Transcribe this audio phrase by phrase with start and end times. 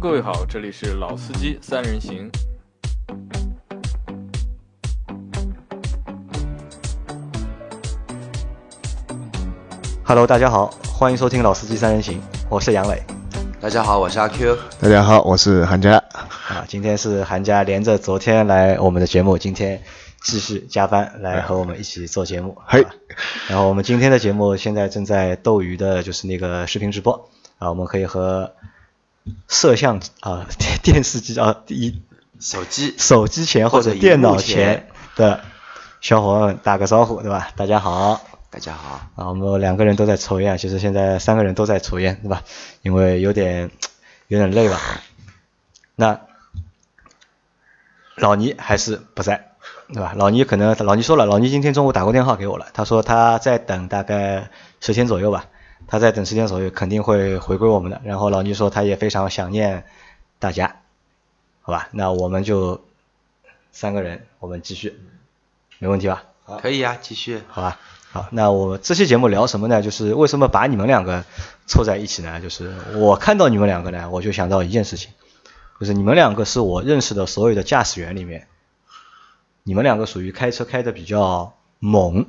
[0.00, 2.30] Hello，各位好，这里是老司机三人行。
[10.04, 13.02] Hello，大家好，欢迎收听老司机三人行，我是杨磊。
[13.60, 14.56] 大家好，我是阿 Q。
[14.80, 15.96] 大家好，我是韩佳。
[16.12, 19.82] 啊，今天是韩佳连着昨天来我们的节目，今天
[20.22, 22.56] 继续加班来和我们一起做节目。
[22.64, 22.86] 嘿，
[23.48, 28.52] 然后我们今天的节目现在正在斗鱼的就是那个视频直播啊，我们可以和
[29.48, 32.00] 摄像啊 电电视机啊一
[32.40, 35.40] 手机手机前或者电脑前的
[36.00, 37.50] 小伙伴们打个招呼，对吧？
[37.56, 38.20] 大家好。
[38.50, 39.00] 大家好。
[39.16, 42.42] 啊，我们两个人都在抽烟，其实现在三个人都在抽烟，对吧？
[42.82, 43.70] 因为有点
[44.28, 44.80] 有点累吧。
[45.96, 46.20] 那
[48.14, 49.50] 老倪还是不在，
[49.92, 50.14] 对吧？
[50.16, 55.46] 老倪可能老倪说了，老倪今天中午打过电话给我了，他说他在等大概十天左右吧，
[55.88, 58.00] 他在等十天左右肯定会回归我们的。
[58.04, 59.84] 然后老倪说他也非常想念
[60.38, 60.76] 大家，
[61.62, 61.88] 好吧？
[61.90, 62.84] 那我们就
[63.72, 65.00] 三个人，我们继续，
[65.78, 66.24] 没问题吧？
[66.62, 67.42] 可以啊，继续。
[67.48, 67.80] 好吧。
[68.10, 69.82] 好，那我这期节目聊什么呢？
[69.82, 71.24] 就是为什么把你们两个
[71.66, 72.40] 凑在一起呢？
[72.40, 75.12] 就是我看到你们两个呢，我就想到一件事情，
[75.78, 78.46] 就是你们两个是我认识的所有的驾驶员里面，
[79.62, 82.26] 你们两个属于开车开的比较猛，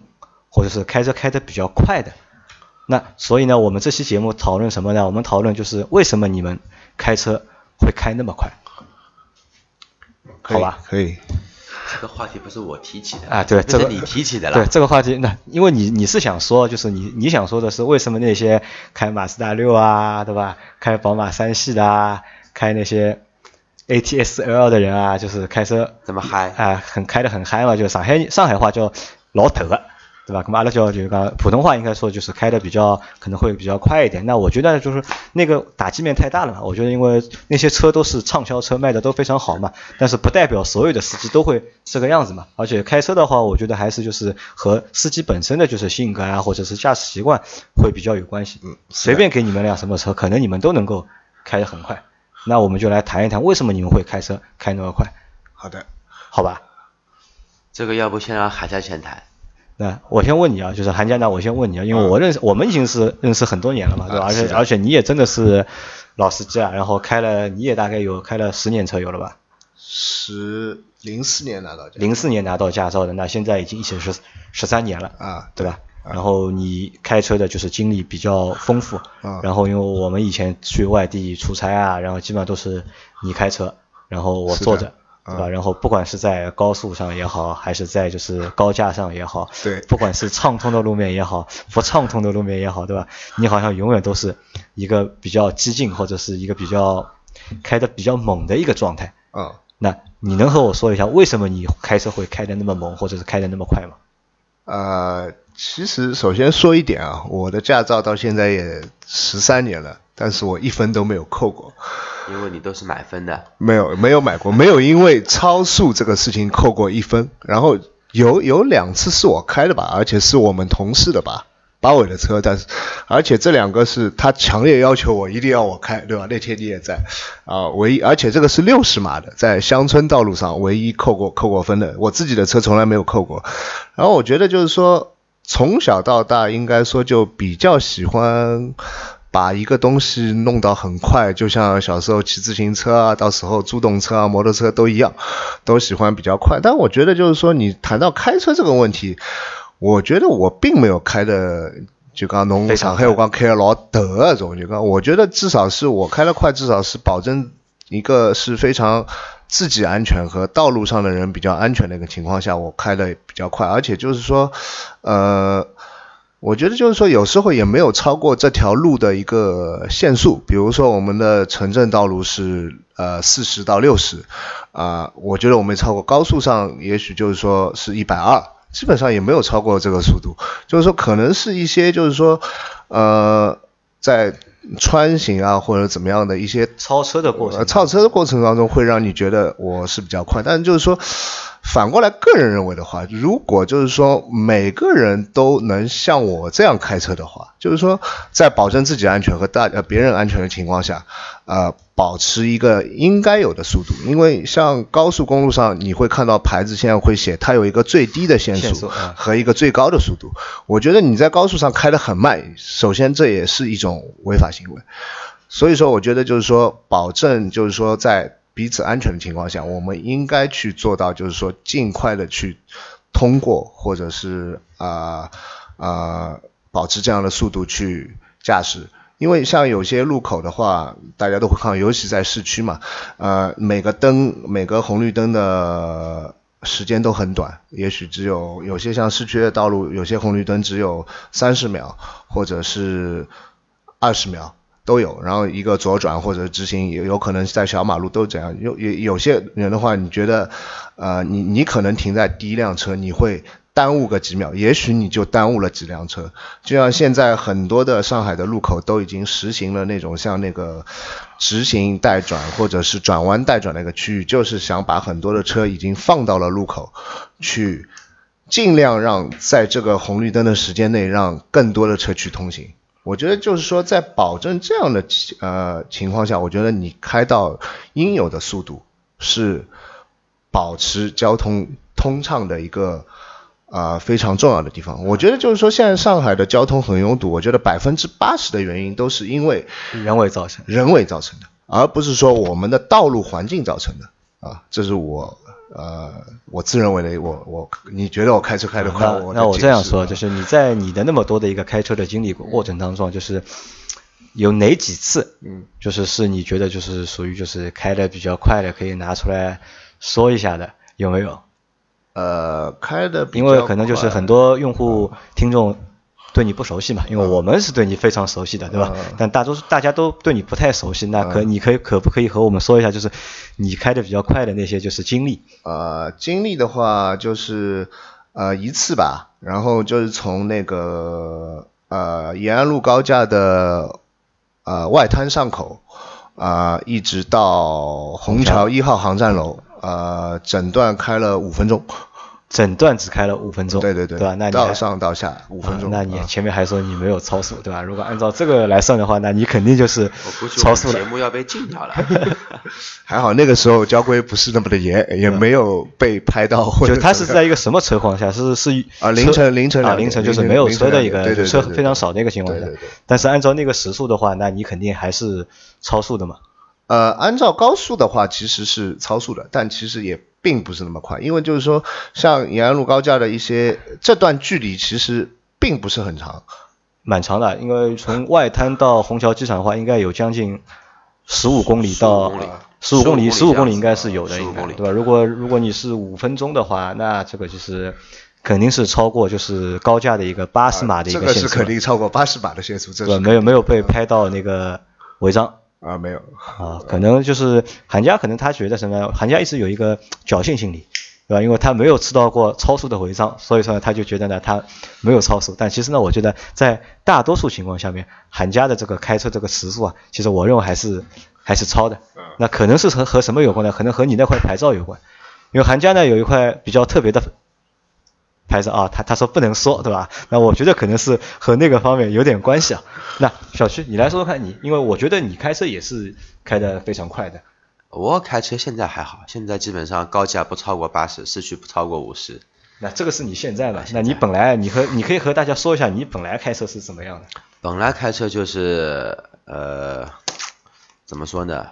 [0.50, 2.12] 或者是开车开的比较快的。
[2.92, 5.06] 那所以呢，我们这期节目讨论什么呢？
[5.06, 6.60] 我们讨论就是为什么你们
[6.98, 7.44] 开车
[7.78, 8.52] 会开那么快？
[10.42, 11.16] 好吧，可以。
[11.92, 14.56] 这个话题不是我提起的啊，对，这个你提起的了。
[14.56, 18.64] 对这个话题，那因为你你是想说，就是你你想说的是，为什么那些
[18.96, 20.58] 开马自达六啊，对吧？
[20.80, 22.24] 开宝马三系的啊，
[22.56, 23.22] 开那些
[23.86, 26.82] A T S L 的人啊，就是开车怎么嗨啊？
[26.84, 28.92] 很开的很嗨嘛，就上海上海话叫
[29.32, 29.68] 老头。
[30.30, 30.44] 对吧？
[30.46, 34.28] 那么阿拉叫就普通话应该说就是开的比较可能会比较快一点。
[34.28, 36.62] 那我觉得就是那个打击面太大了嘛。
[36.62, 39.74] 我觉得因为那些车都是畅销车，卖的都非常好嘛。
[39.98, 42.46] 但是不代表所有的司机都会这个样子嘛。
[42.56, 47.42] 而且开车的话，我觉得还是就是和司机本身的就是性格啊，或者是驾驶习惯
[47.76, 48.60] 会比较有关系。
[48.64, 48.78] 嗯。
[48.90, 51.08] 随便给你们辆什么车，可能你们都能够
[51.44, 52.04] 开得很快。
[52.46, 55.12] 那我们就来谈一谈为什么你们会开车开那么快。
[55.54, 55.88] 好的。
[56.30, 56.62] 好吧。
[57.74, 59.24] 这个要不先让海家先谈。
[59.82, 64.26] 那我先问你啊，就是韩家呢，我先问你啊，因为我认识我们已经是认识很多年了嘛，对吧？
[64.26, 65.66] 而且而且你也真的是
[66.18, 69.38] 老司机啊，然后开了你也大概有开了十年车有了吧？
[69.78, 74.14] 十零四年拿到驾，零四年拿到驾照的，那现在已经一起十
[74.52, 75.80] 十三年了啊，对吧？
[76.04, 79.00] 然后你开车的就是经历比较丰富，
[79.42, 82.84] 然后因为我们以前去外地出差啊，然后基本上都是
[83.24, 83.74] 你开车，
[84.10, 84.92] 然后我坐着。
[85.30, 85.48] 对吧？
[85.48, 93.08] 然后不管是在高速上也好，还是在就是高架上也好，对，不管是畅通的路面也好，不畅通的路面也好，对吧？
[93.38, 94.36] 你好像永远都是
[94.76, 97.12] 一个比较激进或者是一个比较
[97.64, 99.14] 开的比较猛的一个状态。
[99.34, 103.96] 嗯，那你能和我说一下为什么你开车会开的那么猛，或者是开的那么快吗？
[104.66, 111.74] 呃，其实首先说一点啊，我的驾照到现在也十三年了，但是我一分都没有扣过。
[112.32, 117.30] 因为你都是买分的，没有没有买过，没有因为超速这个事情扣过一分。
[117.42, 117.78] 然后
[118.12, 121.46] 有有两次是我开的吧，而且是我们同事的吧，
[121.80, 122.66] 八尾的车，但是
[123.08, 126.28] 而且这两个是他强烈要求我一定要我开，对吧？
[126.30, 127.00] 那天你也在
[127.46, 133.44] 啊，唯一而且这个是六十码的，在乡村道路上唯一扣过扣过分的，我自己的车从来没有扣过。
[133.96, 135.14] 然后我觉得就是说，
[135.44, 138.74] 从小到大应该说就比较喜欢。
[139.32, 145.14] 把一个东西弄到很快，就像小时候骑自行车啊，到时候助动车啊、摩托车都一样，
[145.66, 146.60] 都喜欢比较快。
[146.64, 149.18] 但我觉得就是说，你谈到开车这个问题，
[149.78, 151.72] 我觉得我并没有开的，
[152.16, 157.52] 就刚农上海我刚开了老得那种，就刚我觉得至少是我开的快，至少是保证
[157.90, 159.06] 一个是非常
[159.48, 164.52] 自己安全和道路上的人比较安全的一个情况下，我开的比较快，而且就是说，
[165.02, 165.68] 呃。
[166.40, 170.42] 我觉得就是说，有时候也没有超过这条路的一个限速。
[170.48, 174.24] 比如说，我们的城镇道路是呃四十到六十，
[174.72, 176.02] 啊，我觉得我没超过。
[176.02, 178.42] 高速上也许就是说是一百二，
[178.72, 180.38] 基本上也没有超过这个速度。
[180.66, 182.40] 就是说，可能是一些就是说，
[182.88, 183.58] 呃，
[184.00, 184.34] 在
[184.78, 190.98] 穿行啊或者怎么样的一些超车的过程，超车的过程当中会让你觉得我是比较快，但就是说。
[191.62, 198.00] 反过来，个人认为的话，如果就是说每个人都能像我这样开车的话，就是说
[198.32, 201.06] 在保证自己安全和大呃别人安全的情况下，
[201.46, 203.94] 呃，保持一个应该有的速度。
[204.08, 210.32] 因为像高速公路上，你会看到牌子现在会写它有一个最低的限速和一个最高的速度。
[210.66, 214.82] 我觉得你在高速上开得很慢，首先这也是一种违法行为。
[215.50, 222.58] 所以说，我觉得就是说，保证就是说在彼此安全的情况下，我们应该去做到，就是说尽快的去
[223.14, 225.32] 通过，或者是啊
[225.78, 228.90] 啊、保持这样的速度去驾驶。
[229.18, 232.82] 因为像有些路口的话，大家都会看，尤其在市区嘛，
[233.16, 241.98] 呃，每个灯、每个红绿灯的时间都很短，也许只有有些像市区的道路，有些红绿灯只有三十秒，
[242.28, 243.26] 或者是
[244.00, 244.54] 二十秒
[244.90, 245.22] 都有。
[245.22, 248.58] 然后一个左转或者直行，有有可能在小马路都这样。
[248.60, 250.50] 有有有些人的话，你觉得，
[250.96, 253.44] 呃，你你可能停在第一辆车，你会
[253.76, 256.32] 耽误个几秒，也许你就耽误了几辆车。
[256.64, 260.84] 就像现在很多的上海的路口都已经实行了那种像那个
[261.38, 266.92] 直行带转或者是转弯带转那个区域，就是想把很多的车已经放到了路口
[267.40, 267.88] 去，
[268.50, 272.74] 尽量让在这个红绿灯的时间内让更多的车去通行。
[273.04, 275.04] 我觉得就是说，在保证这样的
[275.40, 277.60] 呃情况下，我觉得你开到
[277.94, 278.82] 应有的速度
[279.18, 279.66] 是
[280.52, 283.06] 保持交通通畅的一个
[283.72, 285.06] 啊、非常重要的地方。
[285.06, 290.66] 我觉得就是说，现在上海的交通很拥堵，我觉得百分之八十的原因都是因为人为造成。
[290.68, 294.64] 人为造成的，而不是说我们的道路环境造成的啊。
[294.72, 295.38] 这是我
[295.74, 296.14] 呃
[296.46, 303.44] 我自认为的，我我你觉得我开车开得快，那我那我这样说，就是你在你的那么多的一个开车的经历过程当中，就是
[304.34, 309.60] 有哪几次，嗯，就是是你觉得就是属于就是开的比较快的，可以拿出来
[310.00, 311.40] 说一下的，有没有？
[312.14, 315.78] 呃开的比因为可能就是很多用户听众
[316.34, 318.94] 对你不熟悉嘛，因为我们是对你非常熟悉的，对吧？
[318.96, 323.10] 嗯但大多数大家都对你不太熟悉，那可你可以可不可以和我们说一下，就是
[323.56, 325.42] 你开的比较快的那些就是经历？
[325.64, 327.90] 呃，经历的话就是
[328.34, 334.00] 呃一次吧，然后就是从那个呃延安路高架的
[334.64, 335.82] 呃外滩上口
[336.36, 341.84] 啊、一直到虹桥一号航站楼，呃，整段开了五分钟。
[342.50, 344.34] 整段只开了五分钟，对对对，对吧？
[344.34, 345.92] 那你还到上到下五分钟。
[345.92, 347.84] 啊那你啊前面还说你没有超速，对吧？
[347.84, 350.12] 如果按照这个来算的话，那你肯定就是
[350.58, 351.04] 超速了节。
[351.06, 351.94] 目要被禁掉了。
[353.06, 358.32] 还好那个时候交规不是那么的严，也没有被拍到或者就他是在一个什么情况下？
[358.34, 362.90] 是是啊凌晨凌晨啊凌晨就是没有车的一个车非常少的一个情况下对对对。
[363.06, 365.48] 但是按照那个时速的话，那你肯定还是
[365.82, 366.38] 超速的嘛。
[366.88, 371.84] 呃，按照高速的话，其实是超速的，但其实也并不是那么快，因为就是说，
[372.14, 376.44] 像延安路高架的一些这段距离其实并不是很长，
[377.04, 380.62] 蛮长的，因为从外滩到虹桥机场的话，应该有将近
[381.26, 382.50] 十五公里到15公里
[382.82, 384.92] 十五公里，十五15公里应该是有的，15公里应该对吧？
[384.92, 387.94] 如果如果你是五分钟的话，那这个就是
[388.42, 393.06] 肯定是超过就是高架的一个八十码的一个限速是，肯定超过八十码的限速，这？
[393.06, 394.80] 是没有没有被拍到那个
[395.20, 395.56] 违章。
[395.80, 396.18] 啊没有，
[396.58, 399.14] 啊，可能就是韩家，可能他觉得什么？
[399.14, 400.86] 韩家一直有一个侥幸心理，
[401.28, 401.42] 对吧？
[401.42, 404.66] 因为他没有吃到过超速的违章，所以说呢，他就觉得呢，他
[405.00, 405.56] 没有超速。
[405.58, 411.06] 但其实呢，我觉得在大多数情况下面，韩家的这个开车这个时速啊，其实我认为还是
[411.44, 411.98] 还是超的。
[412.38, 413.72] 那可能是和和什么有关呢？
[413.72, 415.00] 可能和你那块牌照有关，
[415.54, 417.24] 因为韩家呢有一块比较特别的
[418.50, 420.10] 牌子啊，他他说不能说，对吧？
[420.28, 422.84] 那我觉得可能是和那个方面有点关系啊。
[423.20, 427.42] 那小区，你来说说看你，因为我觉得你开车也是开得非常快的。
[427.90, 432.42] 我开车现在还好，现在基本上高架不超过八十，市区不超过五十。
[432.80, 433.84] 那这个是你现在嘛啊？
[433.86, 437.28] 现在那你本来你和你可以和大家说一下你本来开车是怎么样的？
[437.62, 440.08] 本来开车就是呃，
[441.06, 441.72] 怎么说呢？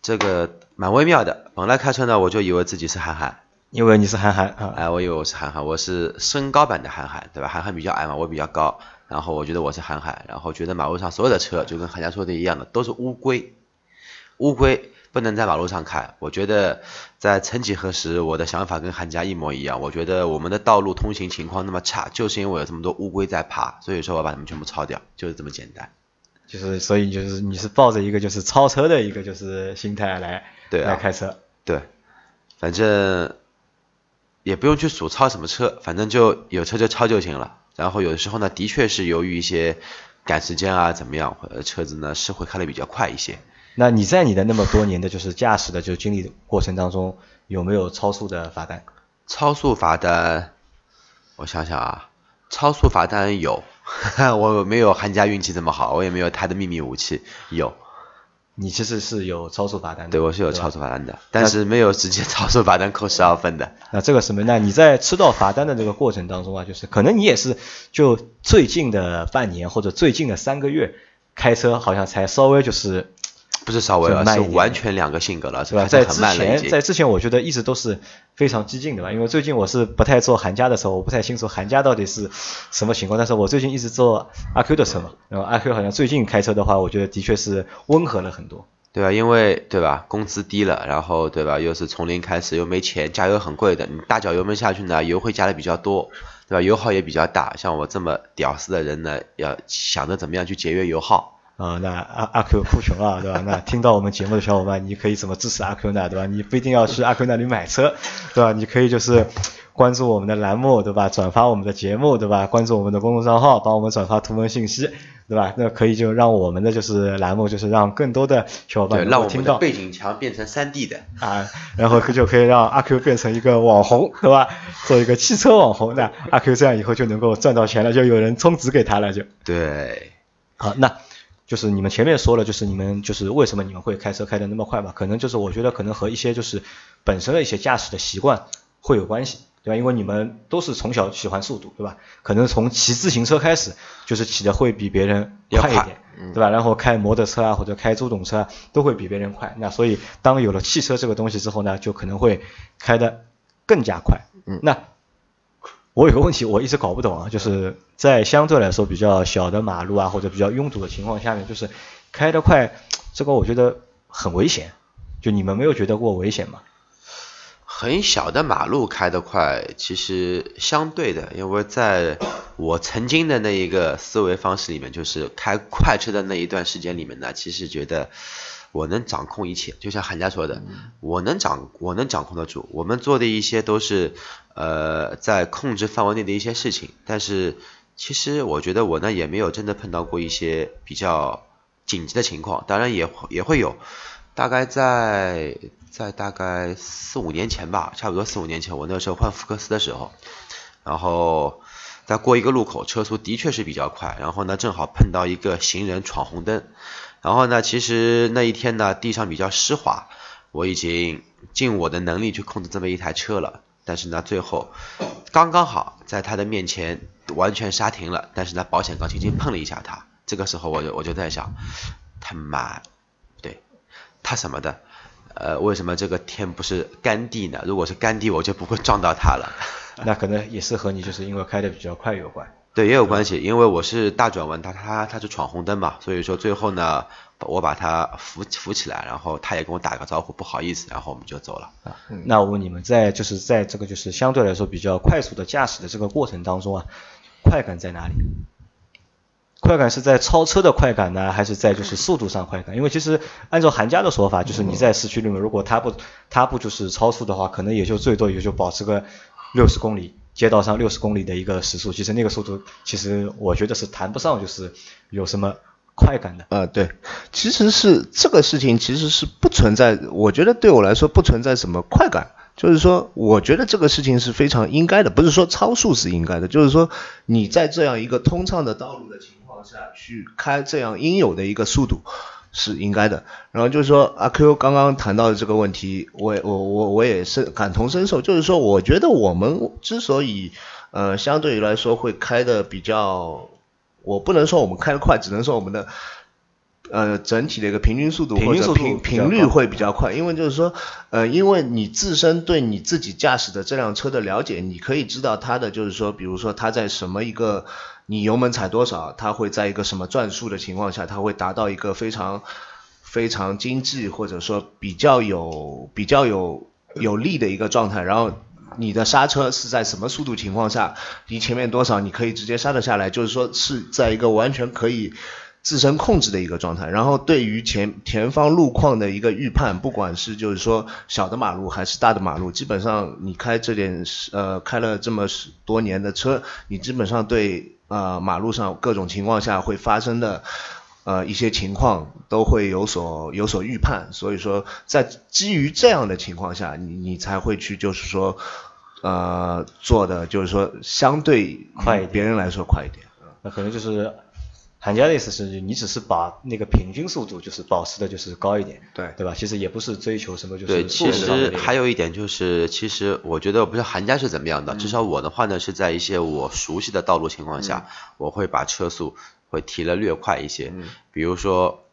[0.00, 1.50] 这个蛮微妙的。
[1.54, 7.48] 本来开车呢，我就以为自己是韩寒，因为你是韩寒啊，哎，我以为我是韩寒，我是身高版的韩寒，对吧？
[7.48, 13.54] 韩寒比较矮嘛，我比较高，然后我觉得我是韩寒，然后觉得马路上所有的车就跟韩家说的一样的，都是乌龟，
[14.38, 16.14] 乌龟不能在马路上开。
[16.18, 16.82] 我觉得
[17.18, 19.80] 在曾几何时，我的想法跟韩家一模一样。
[19.80, 25.92] 我觉得我们的道路通行情况那么差，就是因为有这么多乌龟在爬，所以说我把它们全部抄掉，就是这么简单。
[26.48, 31.38] 就是所以就是你是抱着一个就是超车的一个就是心态来对啊来开车。
[31.64, 31.80] 对，
[32.58, 33.36] 反正
[34.42, 37.56] 也不用去数超什么车，反正就有车就超就行了。
[37.76, 39.78] 然后有的时候呢，的确是由于一些
[40.24, 43.38] 赶时间啊怎么样，呃，车子呢是会开的比较快一些。
[43.74, 47.16] 那你在你的那么多年的就是驾驶的就经历过程当中，
[47.46, 48.84] 有没有超速的罚单？
[49.26, 50.52] 超速罚单，
[51.36, 52.10] 我想想啊，
[52.50, 53.62] 超速罚单有，
[54.36, 57.74] 我没有韩家运气这么好，我也没有他的秘密武器，有，
[58.54, 60.10] 你其实是有超速罚单的。
[60.10, 63.72] 对我是有超速罚单的，但是没有直接超速罚单扣十二分的。
[63.90, 64.42] 那这个什么？
[64.44, 67.56] 那你在吃到罚单的这个过程当中啊，就是可能你也是
[67.92, 70.94] 就最近的半年或者最近的三个月
[71.34, 73.12] 开车好像才稍微就是
[73.70, 75.86] 不是稍微了，是完全两个性格了，是吧？
[75.86, 76.80] 在之前，在。
[76.80, 78.00] 之前我觉得一直都是
[78.34, 82.28] 非常激进的吧，因为最近我是不太做韩家的时候，我不太清楚韩家到底是
[82.72, 88.66] 什么情况，但是我最近一直做阿 Q 的车嘛，然后阿 Q 好像最近开车的话，我觉得的确是温和了很多。
[88.92, 89.12] 对吧？
[89.12, 96.10] 因为对吧，工资低了，然后对吧，又是从零开始，又没钱，加油很贵的，你大脚油门下去呢，油会加的比较多，
[96.48, 96.60] 对吧？
[96.60, 101.39] 油耗也比较大，像我这么屌丝的人呢，要想着怎么样去节约油耗。
[101.60, 103.42] 啊、那阿阿 Q 酷穷啊，对吧？
[103.44, 106.08] 那听到我们节目的小伙伴，你可以怎么支持阿 Q 呢？
[106.08, 106.24] 对吧？
[106.24, 107.94] 你不一定要去阿 Q 那里买车，
[108.34, 108.52] 对吧？
[108.52, 109.26] 你可以就是
[109.74, 111.10] 关注我们的栏目，对吧？
[111.10, 112.46] 转发我们的节目，对吧？
[112.46, 114.88] 关注我们的公众账号，帮我们转发图文信息，
[115.28, 115.52] 对吧？
[115.58, 120.96] 那可以就让我们的就是栏目，就是让更多的小伙伴听到我们的背景墙变成3 D 的。
[121.18, 124.48] 啊，然后就可以让阿 Q 变成一个网红，对吧？
[124.86, 129.24] 做一个汽车网红，那阿 Q 这样以后就能够赚到钱了，就有人充值给他了，就。
[129.44, 130.12] 对，
[130.56, 130.90] 好，那
[131.50, 134.92] 就是你们前面说了，就是你们就是为什么你们会开车开的那么快嘛？
[134.92, 136.62] 可能就是我觉得可能和一些就是
[137.02, 138.44] 本身的一些驾驶的习惯
[138.80, 139.76] 会有关系，对吧？
[139.76, 141.96] 因为你们都是从小喜欢速度，对吧？
[142.22, 143.72] 可能从骑自行车开始，
[144.06, 146.00] 就是骑的会比别人快快一点，
[146.32, 146.50] 对吧？
[146.50, 149.56] 然后开摩托车啊或者开租动车啊都会比别人快。
[149.58, 152.42] 那所以当有了汽车这个东西之后呢，就可能会
[152.78, 153.24] 开的
[153.66, 154.20] 更加快。
[154.46, 154.84] 嗯那
[155.92, 161.68] 我有个问题，我一直搞不懂啊，就是在相对来说比较小的马路啊，或者比较拥堵的情况下面，就是
[162.12, 162.72] 开得快，
[163.12, 164.72] 这个我觉得很危险。
[165.20, 166.60] 就你们没有觉得过危险吗？
[167.64, 172.18] 很小的马路开得快，其实相对的，因为在
[172.56, 178.10] 我曾经的那一个思维方式里面，就是开快车的那一段时间里面呢，其实觉得
[178.72, 180.62] 我能掌控一切，就像韩家说的，
[181.00, 184.14] 我能掌我能掌控得住，我们做的一些都是
[184.54, 187.56] 呃在控制范围内的一些事情，但是
[187.96, 191.42] 其实我觉得我呢也没有真的碰到过一些比较
[191.84, 193.76] 紧急的情况，当然也会也会有，
[194.34, 195.58] 大概在
[195.90, 200.12] 在大概四五年前吧，差不多四五年前，我那时候换福克斯的时候，
[200.84, 201.60] 然后
[202.06, 206.64] 在过一个路口，车速的确是比较快，然后呢正好碰到一个行人闯红灯，
[207.22, 210.08] 然后呢其实那一天呢地上比较湿滑，
[210.52, 211.22] 我已经
[211.52, 214.72] 尽我的能力去控制这么一台车了，但是呢最后
[215.32, 217.00] 刚刚好在他的面前
[217.34, 221.52] 完全刹停了，但是呢保险杠轻轻碰了一下他，这个时候我就我就在想，
[222.20, 222.80] 他妈，
[223.36, 223.62] 不对，
[224.22, 224.80] 他什么的。
[225.32, 227.62] 呃，为什么这个天不是干地呢？
[227.64, 229.54] 如果是干地，我就不会撞到他了。
[230.04, 232.52] 那可能也是和你就是因为开得比较快有关。
[232.72, 237.06] 对，也有关系，因为我是大转弯，他他他是闯红灯嘛，所以说最后呢，
[237.40, 241.70] 我把他扶扶起来，然后他也跟我打个招呼，不好意思，然后我们就走了。
[241.82, 246.86] 啊，那我问你们，在就是在这个就是相对来说比较快速的驾驶的这个过程当中啊，
[247.42, 248.14] 快感在哪里？
[249.58, 252.76] 快感是在超车的快感呢，还是在就是速度上快感？
[252.76, 255.92] 因为其实按照韩家的说法，就是你在市区里面，如果他不
[256.30, 259.04] 他不就是超速的话，可能也就最多也就保持个
[259.52, 261.92] 六十公里，街道上六十公里的一个时速。
[261.92, 264.72] 其实那个速度，其实我觉得是谈不上就是
[265.10, 265.56] 有什么
[265.94, 266.46] 快感的。
[266.48, 266.90] 呃，对，
[267.32, 276.88] 其实是这个事情其实是不存在，我觉得对我来说不存在什么快感，就是说，我觉得这个事情是非常应该的，不是说超速是应该的，就是说
[277.26, 282.00] 你在这样一个通畅的道路的情况下去开这样应有的一个速度。
[282.52, 290.52] 是应该的，然后就是说阿 Q 刚刚谈到的这个问题，我我我我也是感同身受，就是说我觉得我们之所以
[290.90, 293.48] 呃相对于来说会开的比较，
[294.02, 295.86] 我不能说我们开的快，只能说我们的
[296.90, 300.72] 呃整体的一个平均速度或者平均速频率会比较快，因为就是说
[301.10, 307.66] 呃因为你自身对你自己驾驶的这辆车的了解，你可以知道它的就是说，比如说它在什么一个
[308.06, 312.42] 你油门踩多少，它会在一个什么转速的情况下，它会达到一个非常
[313.02, 318.32] 非常经济或者说比较有比较有有力的一个状态，然后
[318.76, 320.94] 你的刹车是在什么速度情况下，
[321.28, 325.12] 离前面多少，你可以直接刹得下来，就是说是在一个完全可以
[325.62, 326.88] 自身控制的一个状态。
[326.88, 340.42] 然后对于前前方路况的一个预判，不管是就是说小的马路还是大的马路，基本上你开这点呃开了这么十多年的车，你基本上对呃马路上各种情况下会发生的。
[341.02, 348.36] 呃，一些情况都会有所有所预判，所以说在基于这样的情况下，你你才会去就是说，
[349.02, 353.06] 呃，做的就是说相对快别人来说快一点。
[353.40, 354.12] 那可能就是
[354.82, 359.34] 韩家的意思是你只是把那个平均速度就是保持的就是高一点，对对吧？
[359.36, 369.16] 其实也不是追求什么就是对，其实还有一点就是，其实我觉得我不知道韩家是怎么样的，至少我的话呢是在一些我熟悉的道路情况下，我会把车速
[369.50, 370.72] 会提了略快一些。
[371.12, 371.84] 比如说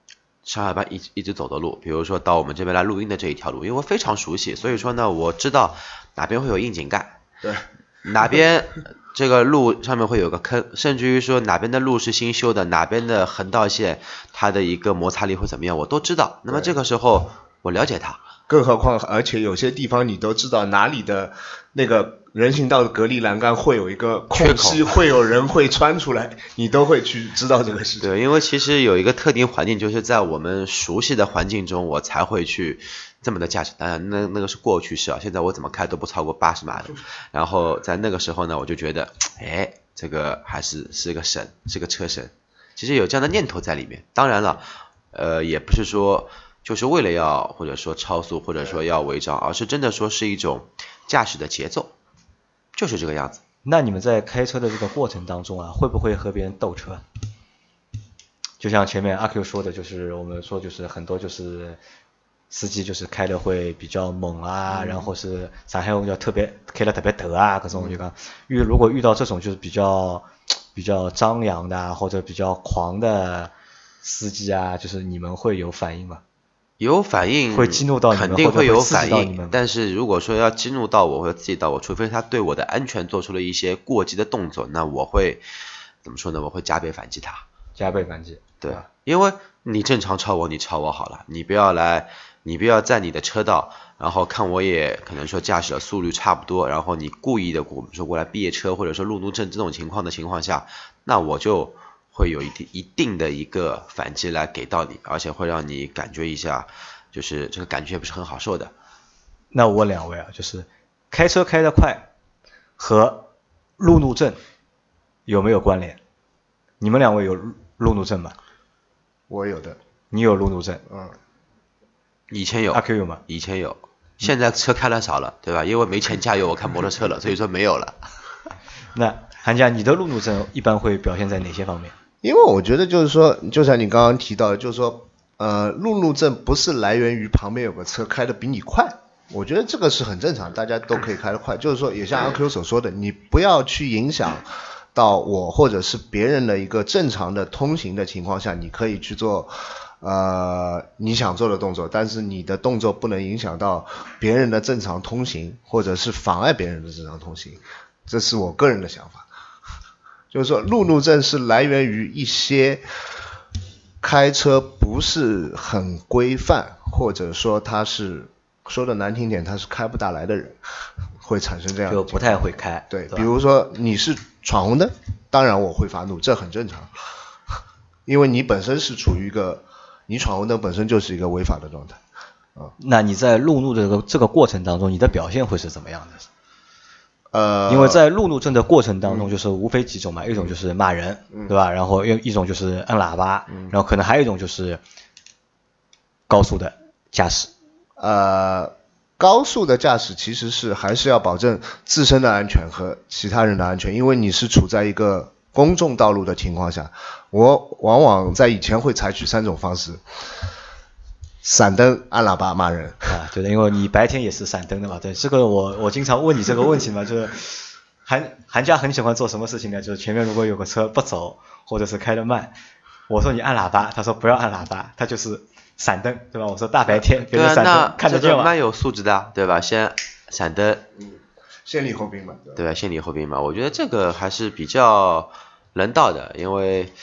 [0.46, 5.76] 上下班一一直走的路，比如说到我们这边来录音的这一条路，因为我非常熟悉，所以说呢，我知道
[6.16, 7.54] 哪边会有窨井盖，对，
[8.02, 8.66] 哪边
[9.18, 14.00] 这个路上面会有个坑，甚至于说哪边的路是新修的，哪边的横道线
[14.32, 16.40] 它的一个摩擦力会怎么样，我都知道。
[16.44, 17.32] 那么这个时候
[17.64, 21.34] 我了解它，更何况，而且有些地方你都知道哪里的
[21.74, 28.08] 那个人行道的隔离栏杆会有一个空隙，会有人会穿出来，你都会去知道这个事情。
[28.08, 32.80] 对，因为其实有一个特定环境，就是在我们熟悉的环境中，我才会去
[33.24, 33.74] 这么的驾驶。
[33.80, 36.90] 当然，那那个是过去式啊，现在我怎么开都不超过八十码的。
[37.34, 42.30] 然后在那个时候呢，我就觉得，哎，这个还是是个神，是个车神。
[42.76, 44.06] 其实有这样的念头在里面。
[44.14, 44.62] 当然了，
[45.10, 46.30] 呃，也不是说
[46.64, 50.68] 就是为了要或者说超速或者说要违章，而是真的说是一种
[51.08, 51.90] 驾驶的节奏，
[52.78, 53.42] 就是这个样子。
[53.64, 57.02] 那你们在开车的这个过程当中啊，会不会和别人斗车？
[58.58, 61.78] 就像前面阿 Q 说的，就是我们说就是很多就是
[62.50, 68.14] 司机就是开的会比较猛啊，然后是上海话叫特别开的特别抖啊，各种就讲
[68.48, 70.24] 遇如果遇到这种就是比较
[70.74, 73.52] 比较张扬的啊或者比较狂的
[74.02, 76.20] 司机啊，就是你们会有反应吗？
[76.78, 79.50] 有反应会激怒到你们肯定会有反应。
[79.52, 85.42] 但是如果说要激怒到我或者刺激到我，除非他对我的安全做出了一些过激的动作，那我会
[86.04, 86.42] 怎么说呢？
[86.42, 87.34] 我会加倍反击他。
[87.74, 88.40] 加倍反击。
[88.60, 92.10] 对啊，因为你正常超我，你超我好了，你不要来，
[92.44, 100.68] 你不要在你的车道，然后看我也可能说驾驶的速率差不多，然后你故意的我们说过来别车或者说路怒症这种情况的情况下，
[101.04, 101.76] 那我就
[102.18, 106.66] 会有一定一定的一个反击来给到你，而且会让你感觉一下，
[107.12, 108.72] 就是这个感觉不是很好受的。
[109.50, 110.66] 那我问两位啊，就是
[111.12, 112.10] 开车开得快
[112.76, 113.28] 和
[113.76, 114.34] 路怒症
[115.26, 116.00] 有没有关联？
[116.80, 118.34] 你们两位有路路怒症吗？
[119.28, 119.78] 我有的，
[120.10, 121.12] 你有路怒症，嗯，
[122.32, 123.20] 以前有阿，Q 有吗？
[123.28, 123.78] 以前有，
[124.18, 125.64] 现在车开的少了，对吧？
[125.66, 127.94] 因为没钱加油，我开摩托车了，所以说没有了。
[128.98, 131.92] 那韩佳，你的路怒症一般会表现在哪些方面？
[132.22, 138.96] 因为我觉得就是说，就像你刚刚提到的，就是说，呃，路怒症不是来源于旁边有个车开的比你快，
[139.32, 141.58] 我觉得这个是很正常，大家都可以开得快。
[141.58, 144.38] 就是说，也像阿 Q 所说的，你不要去影响
[144.94, 149.50] 到我或者是别人的一个正常的通行的情况下，你可以去做。
[150.00, 153.88] 呃，你想做的动作，但是你的动作不能影响到
[154.20, 157.54] 别人的正常通行，或者是妨碍别人的正常通行，
[158.06, 159.26] 这是我个人的想法。
[160.30, 162.80] 就是说，路怒症是来源于一些
[164.02, 168.30] 开车不是很规范，或者说他是
[168.68, 170.56] 说的难听点，他是开不大来的人，
[171.20, 174.90] 会产生这样就不太会开，对，吧比如说你是闯红灯，
[175.30, 176.88] 当然我会发怒，这很正常，
[178.06, 179.64] 因为你本身是处于一个
[180.06, 181.96] 你闯红灯本身就是一个违法的状态。
[182.78, 186.14] 那你在路怒的这个这个过程当中，你的表现会是怎么样的？
[187.38, 191.70] 呃，因为在路怒症的过程当中，就是无非几种嘛，一种就是骂人，对吧？
[191.70, 194.80] 然后一一种就是按喇叭，然后可能还有一种就是
[196.28, 196.74] 高速的
[197.12, 197.50] 驾驶。
[197.94, 198.72] 呃，
[199.18, 206.92] 高速的驾驶其实是还是要保证自身的安全和其他人的安全，因为你是处在一个公众道路的情况下。
[207.30, 209.92] 我往往在以前会采取三种方式：
[211.42, 212.94] 闪灯、按喇叭、骂人。
[213.00, 217.30] 啊，对的，因为你白天也是闪灯的嘛，对，这个我我经常问你这个问题嘛，就是
[218.04, 219.82] 寒寒假很喜欢做什么事情呢？
[219.82, 222.54] 就是前面如果有个车不走，或者是开得慢，
[223.08, 225.42] 我说你按喇叭，他说不要按喇叭，他就是
[225.78, 226.48] 闪灯，对吧？
[226.48, 228.36] 我说大白天别人闪那灯看得见吗？
[228.36, 229.62] 这个蛮有素质的啊，对吧？
[229.62, 229.94] 先
[230.30, 231.12] 闪灯，嗯
[231.64, 232.56] 先礼后兵嘛，对吧？
[232.56, 232.74] 对吧？
[232.74, 235.30] 先礼后兵嘛，我觉得这个还是比较
[235.74, 236.94] 人道的，因为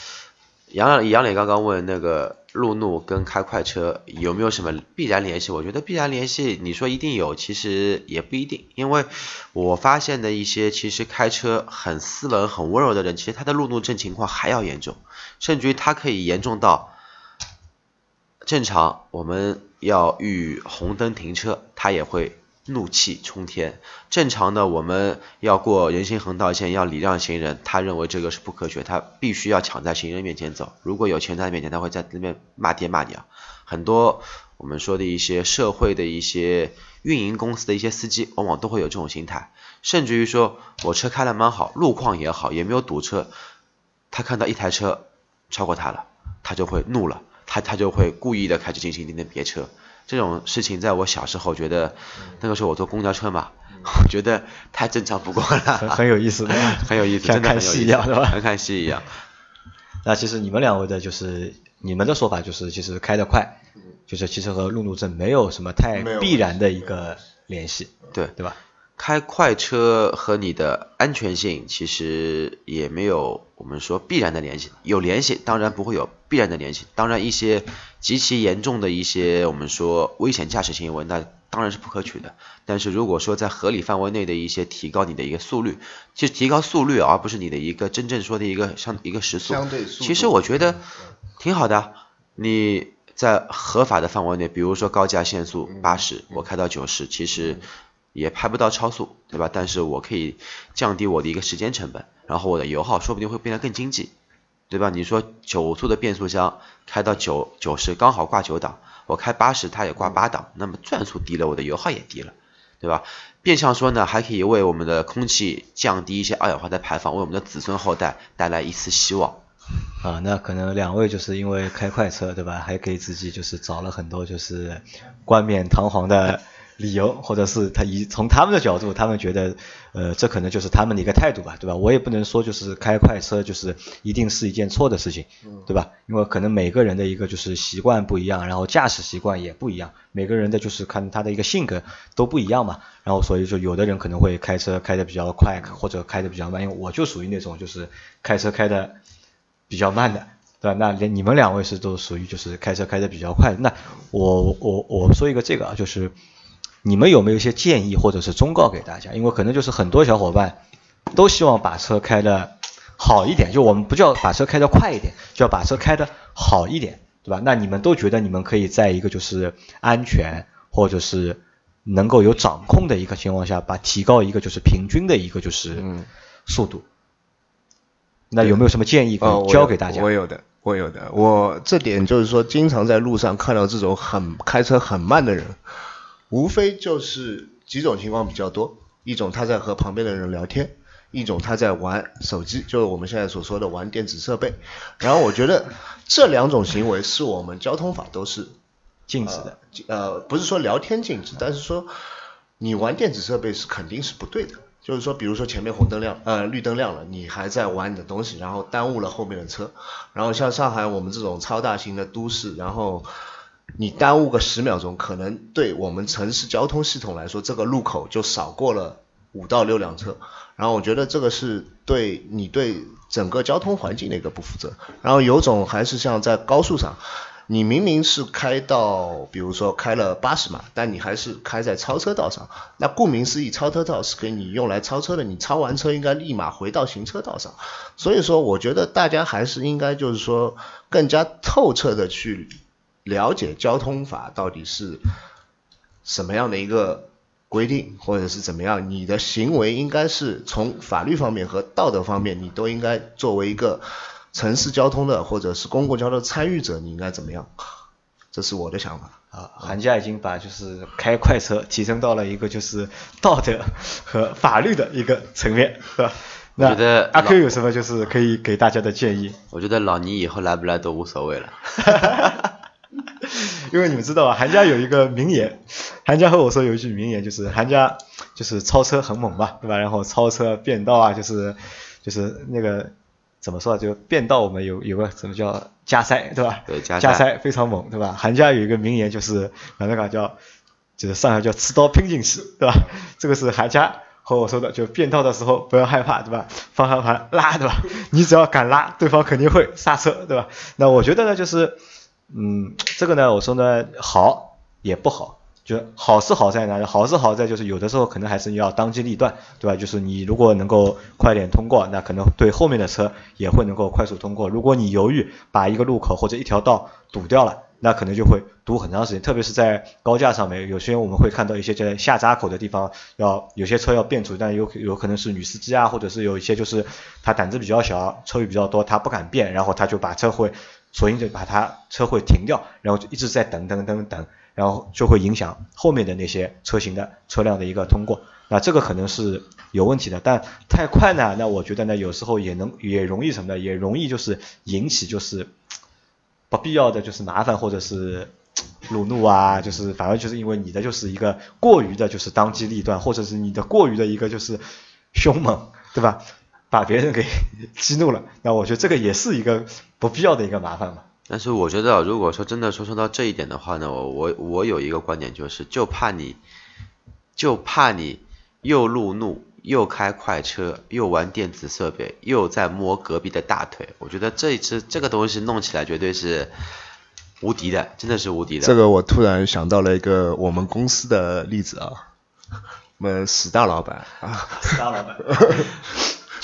[0.68, 5.50] 杨杨磊刚刚问那个路怒跟开快车有没有什么必然联系？
[5.50, 9.06] 我觉得必然联系，你说一定有，其实也不一定，因为
[9.52, 14.96] 我发现的一些其实开车很斯文、很温柔的人，其实他的路怒症情况还要严重，
[15.40, 16.94] 甚至于他可以严重到
[18.46, 23.80] 正常我们要遇红灯停车，他也会怒气冲天。
[24.10, 30.72] 正常的我们要过人行横道线，要礼让行人，他认为这个是不科学，他必须要抢在行人面前走。
[30.82, 33.24] 如果有钱在面前，他会在那边骂爹骂娘。
[33.64, 34.22] 很多
[34.56, 36.72] 我们说的一些社会的一些
[37.02, 43.30] 运营公司的一些司机，往往都会有这种心态，甚至于说我车开的蛮好，路况也好，也没有堵车，
[44.10, 45.06] 他看到一台车
[45.50, 46.06] 超过他了，
[46.42, 49.68] 他就会怒了，他他就会故意的开始进行一定的别车。
[50.06, 51.94] 这种事情在我小时候觉得，
[52.40, 53.50] 那个时候我坐公交车嘛，
[54.04, 55.58] 我觉得太正常不过了，
[55.90, 58.30] 很有意思的，很有意思， 像真的看很有意思，戏一样，是吧？
[58.30, 59.02] 像看戏一样。
[60.04, 63.60] 那其实你们两位的就是你们的说法就是，其实开得快，
[64.06, 68.54] 就是其实和路怒症没有什么太必然的一个联系，对，对吧？
[68.96, 76.86] 开快车和你的安全性其实也没有我们说必然的联系，有联系，当然不会有必然的联系。
[76.94, 77.64] 当然，一些
[78.00, 82.34] 极其严重的一些我们说危险驾驶行为，那当然是不可取的。
[82.64, 85.78] 但是如果说在合理范围内的一些提高你的一个速率，
[86.14, 89.54] 其实提高速率而不是你的一个真正说的一个相一个时速。
[89.54, 90.04] 相对速度。
[90.04, 90.76] 其实我觉得
[91.38, 91.92] 挺好的啊，
[92.34, 97.60] 你在合法的范围内，比如说高架限速八十，我开到九十，其实
[98.14, 99.50] 也拍不到超速，对吧？
[99.52, 100.36] 但是我可以
[100.72, 104.10] 降低我的一个时间成本，然后我的油耗说不定会变得更经济，
[104.68, 104.88] 对吧？
[104.88, 112.32] 你说九速的变速箱开到九九十刚好挂九档，我开八十它也挂八档，那么转速低了，我的油耗也低了，
[112.80, 113.02] 对吧？
[113.42, 119.40] 变相说呢，还可以为我们的空气降低一些二氧化碳排放，为我们的子孙后代带来一丝希望。
[120.02, 122.58] 啊，那可能两位就是因为开快车，对吧？
[122.60, 124.82] 还给自己就是找了很多就是
[125.24, 126.42] 冠冕堂皇的
[126.76, 129.56] 理由，或者是他以从他们的角度，他们觉得，
[129.92, 131.76] 呃，这可能就是他们的一个态度吧，对吧？
[131.76, 135.24] 我也不能说就是开快车就是一定是一件错的事情，
[135.66, 135.90] 对吧？
[136.06, 141.82] 因为可能每个人的一个就是习惯不一样，然后驾驶习惯也不一样，每个人的就是看他的一个性格
[142.14, 147.88] 都不一样嘛，然后所以说有的人可能会开车开的比较快，或者开的比较慢，因为我就属于那种就是
[148.22, 148.94] 开车开的。
[149.66, 150.26] 比较慢的，
[150.60, 150.76] 对吧？
[150.78, 153.56] 那连你们两位是都属于就是开车开的比较快的。
[153.58, 153.72] 那
[154.10, 156.12] 我我我说一个这个啊，就是
[156.86, 159.12] 你们有没有一些建议或者是忠告给大家？
[159.14, 160.58] 因为可能就是很多小伙伴
[161.14, 162.58] 都希望把车开的
[162.98, 167.40] 好一点，就我们不叫把车开的快一点，就要把车开的好一点，对吧？
[167.42, 171.40] 那你们都觉得你们可以在一个就是安全或者是
[171.84, 176.04] 能够有掌控的一个情况下，把提高一个就是平均的一个就是嗯
[176.44, 176.84] 速度。
[178.28, 180.02] 那有没有什么建议可呃，以教给大家？
[180.02, 181.10] 我有的，我有的。
[181.12, 185.44] 我这点就是说，经常在路上看到这种很开车很慢的人，
[186.34, 188.76] 无非就是几种情况比较多。
[189.04, 190.74] 一种他在和旁边的人聊天，
[191.12, 194.54] 一种他在玩手机，就是我们现在所说的玩电子设备。
[194.98, 195.66] 然后我觉得
[196.08, 198.48] 这两种行为是我们交通法都是
[199.06, 199.58] 禁止的。
[199.86, 201.86] 呃，不是说聊天禁止，但是说
[202.58, 204.54] 你玩电子设备是肯定是不对的。
[204.82, 209.70] 就是说，比如说前面红灯亮，呃，绿灯亮了，你还在玩你的东西，然后耽误了后面的车。
[210.12, 213.04] 然后像上海我们这种超大型的都市，然后
[213.76, 219.00] 你耽误个十秒钟，可能对我们城市交通系统来说，这个路口就少过了
[219.32, 220.16] 五到六辆车。
[220.56, 222.76] 然后我觉得这个是对你对
[223.10, 224.72] 整个交通环境的一个不负责。
[225.02, 226.94] 然后有种还是像在高速上。
[227.46, 232.48] 你明明是开到，比如说开了八十码，但你还是开在超车道上。
[232.78, 237.52] 那顾名思义，超车道是给你用来超车的，你超完车应该立马回到行车道上。
[237.98, 240.56] 所以说，我觉得大家还是应该就是说
[240.88, 242.48] 更加透彻的去
[243.04, 244.98] 了解交通法到底是
[246.02, 247.08] 什么样的一个
[247.48, 253.80] 规定，或者是怎么样，你的行为应该是从法律方面和道德方面，你都应该作为一个。
[254.34, 257.46] 城市交通的或者是公共交通参与者，你应该怎么样？
[258.32, 259.20] 这是我的想法。
[259.30, 262.88] 啊，韩家已经把就是开快车提升到了一个就是
[263.20, 263.60] 道德
[264.04, 266.12] 和法律的一个层面，是吧？
[266.56, 269.32] 那觉得阿 Q 有什么就是可以给大家的建议？
[269.50, 271.52] 我觉得老倪以后来不来都无所谓了。
[273.74, 275.60] 因为你们知道啊，韩家有一个名言，
[276.06, 277.98] 韩家和我说有一句名言，就是韩家
[278.34, 279.78] 就是超车很猛嘛，对吧？
[279.78, 281.56] 然后超车变道啊，就是
[282.02, 282.92] 就是那个。
[283.40, 283.76] 怎么说啊？
[283.76, 286.62] 就变道，我们有有个什么叫加塞，对吧？
[286.66, 288.16] 对，加加塞非常猛，对吧？
[288.18, 290.38] 韩家有一个名言，就是哪那个叫，
[290.96, 292.72] 就是上海叫持刀拼进去，对吧？
[293.18, 296.46] 这个是韩家和我说的，就变道的时候不要害怕，对吧？
[296.72, 297.82] 方向盘拉，对吧？
[298.12, 300.48] 你只要敢拉，对方肯定会刹车，对吧？
[300.76, 301.76] 那我觉得呢，就是，
[302.36, 305.38] 嗯，这个呢，我说呢，好也不好。
[305.64, 306.84] 就好是好在哪？
[306.84, 309.76] 好是好在就是有的时候可能还是要当机立断，对吧？
[309.80, 314.50] 就是你如果能够快点通过，那可能对后面的车也会能够快速通过。
[314.50, 319.22] 如果你犹豫把一个路口或者一条道堵掉了，那可能就会堵很长时间。
[319.22, 326.84] 特别是在高架上面，有些我们会看到一些在下闸口的地方，要有些车要变速，但有有可能是女司机啊，或者是有一些就是
[327.22, 330.52] 他胆子比较小，车位比较多，他不敢变，然后他就把车会，
[330.94, 334.26] 索性就把他车会停掉，然后就一直在等等等等。
[334.54, 340.20] 然后就会影响后面的那些车型的车辆的一个通过，那这个可能是有问题的。
[340.22, 343.58] 但太快呢，那我觉得呢，有时候也能也容易什么呢？
[343.58, 345.48] 也容易就是引起就是
[346.48, 348.28] 不必要的就是麻烦或者是
[348.90, 354.60] 路怒啊，就是反而就是因为你的就是一个过于的就是当机立断，或者是你的过于的一个就是
[355.12, 356.22] 凶猛，对吧？
[356.74, 357.24] 把别人给
[357.78, 359.64] 激怒了，那我觉得这个也是一个
[360.00, 361.04] 不必要的一个麻烦嘛。
[361.28, 366.34] 但是我觉得，如果说真的说说到这一点的话呢，我我我有一个观点就是，就怕你，
[367.36, 368.18] 就怕你
[368.60, 373.90] 又路怒，又开快车，又玩电子设备，又在摸隔壁的大腿。
[374.00, 376.50] 我觉得这一次这个东西弄起来绝对是
[377.40, 378.66] 无敌的，真的是无敌的。
[378.66, 381.92] 这个我突然想到了一个我们公司的例子啊，
[382.98, 385.16] 我们史大老板啊，史大老板。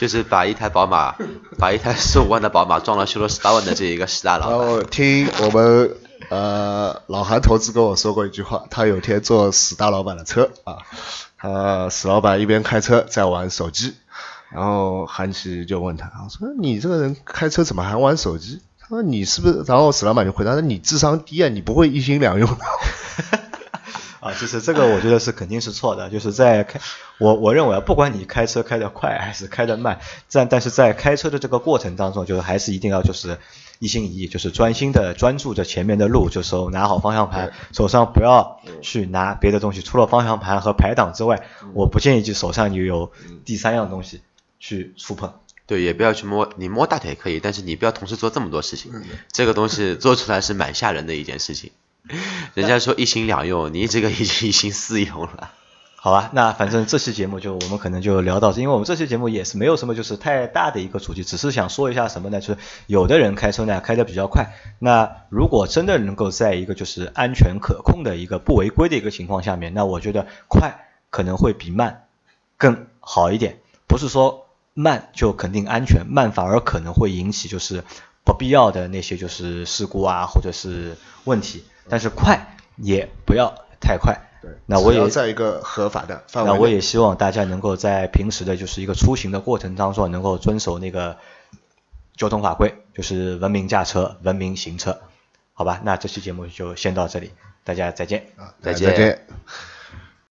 [0.00, 1.14] 就是把一台宝马，
[1.60, 4.48] 把一台十五万的宝马撞了修了十八万的这一个十大佬。
[4.48, 5.94] 然后听我们
[6.30, 10.78] 呃老韩投资跟我说过一句话，他有天坐史大老板的车啊，
[11.36, 13.92] 他史老板一边开车在玩手机，
[14.50, 18.62] 然后韩琦就问他，我说你这个人开车怎么还玩手机？
[18.80, 19.62] 他说你是不是？
[19.66, 22.56] 然后史老板就回答说你智商低啊，你不会一心两用的。
[24.20, 26.10] 啊，就是这个，我觉得是肯定是错的。
[26.10, 26.78] 就是在开，
[27.18, 29.98] 我我认为啊，不管你开车开得快还是开得慢，
[30.30, 33.38] 但但是在开车的这个过程当中，就是还是一定要就是
[33.78, 43.10] 一心一意，就是专心的专注着前面的路，就手拿好方向盘，手上不要去拿别的东西，除了方向盘和排档之外，我不建议就手上你有
[43.46, 44.20] 第三样东西
[44.58, 45.32] 去触碰。
[45.66, 48.92] 对，也不要去摸，你摸大腿可以，但是你不要同时做这么多事情，
[49.32, 51.70] 这个东西做出来是蛮吓人的一件事情。
[52.54, 55.50] 人家说一心两用，你这个已经一心四用了。
[56.02, 62.40] 好吧，那反正这期节目就我们可能就聊到，因为我们这期节目也是没有什么就是太大的一个主题，只是想说一下什么呢？
[62.40, 72.06] 就是有的人开车呢开的比较快，那如果真的能够在一个就是安全可控的一个不违规的一个情况下面，那我觉得快可能会比慢
[72.56, 73.58] 更好一点。
[73.86, 77.84] 不是说慢就肯定安全，慢反而可能会引起就是
[78.30, 81.64] 不必要的那些就是事故啊或者是问题。
[81.88, 86.50] 但是快也不要太快，对，那我也在一个合法的范围。
[86.50, 91.16] 那我也希望大家能够在平时的就是一个出行的过程当中，能够遵守那个
[92.14, 95.00] 交通法规，就是文明驾车、文明行车，
[95.52, 95.80] 好吧？
[95.82, 97.32] 那这期节目就先到这里，
[97.64, 98.28] 大家再见，
[98.62, 99.26] 再见。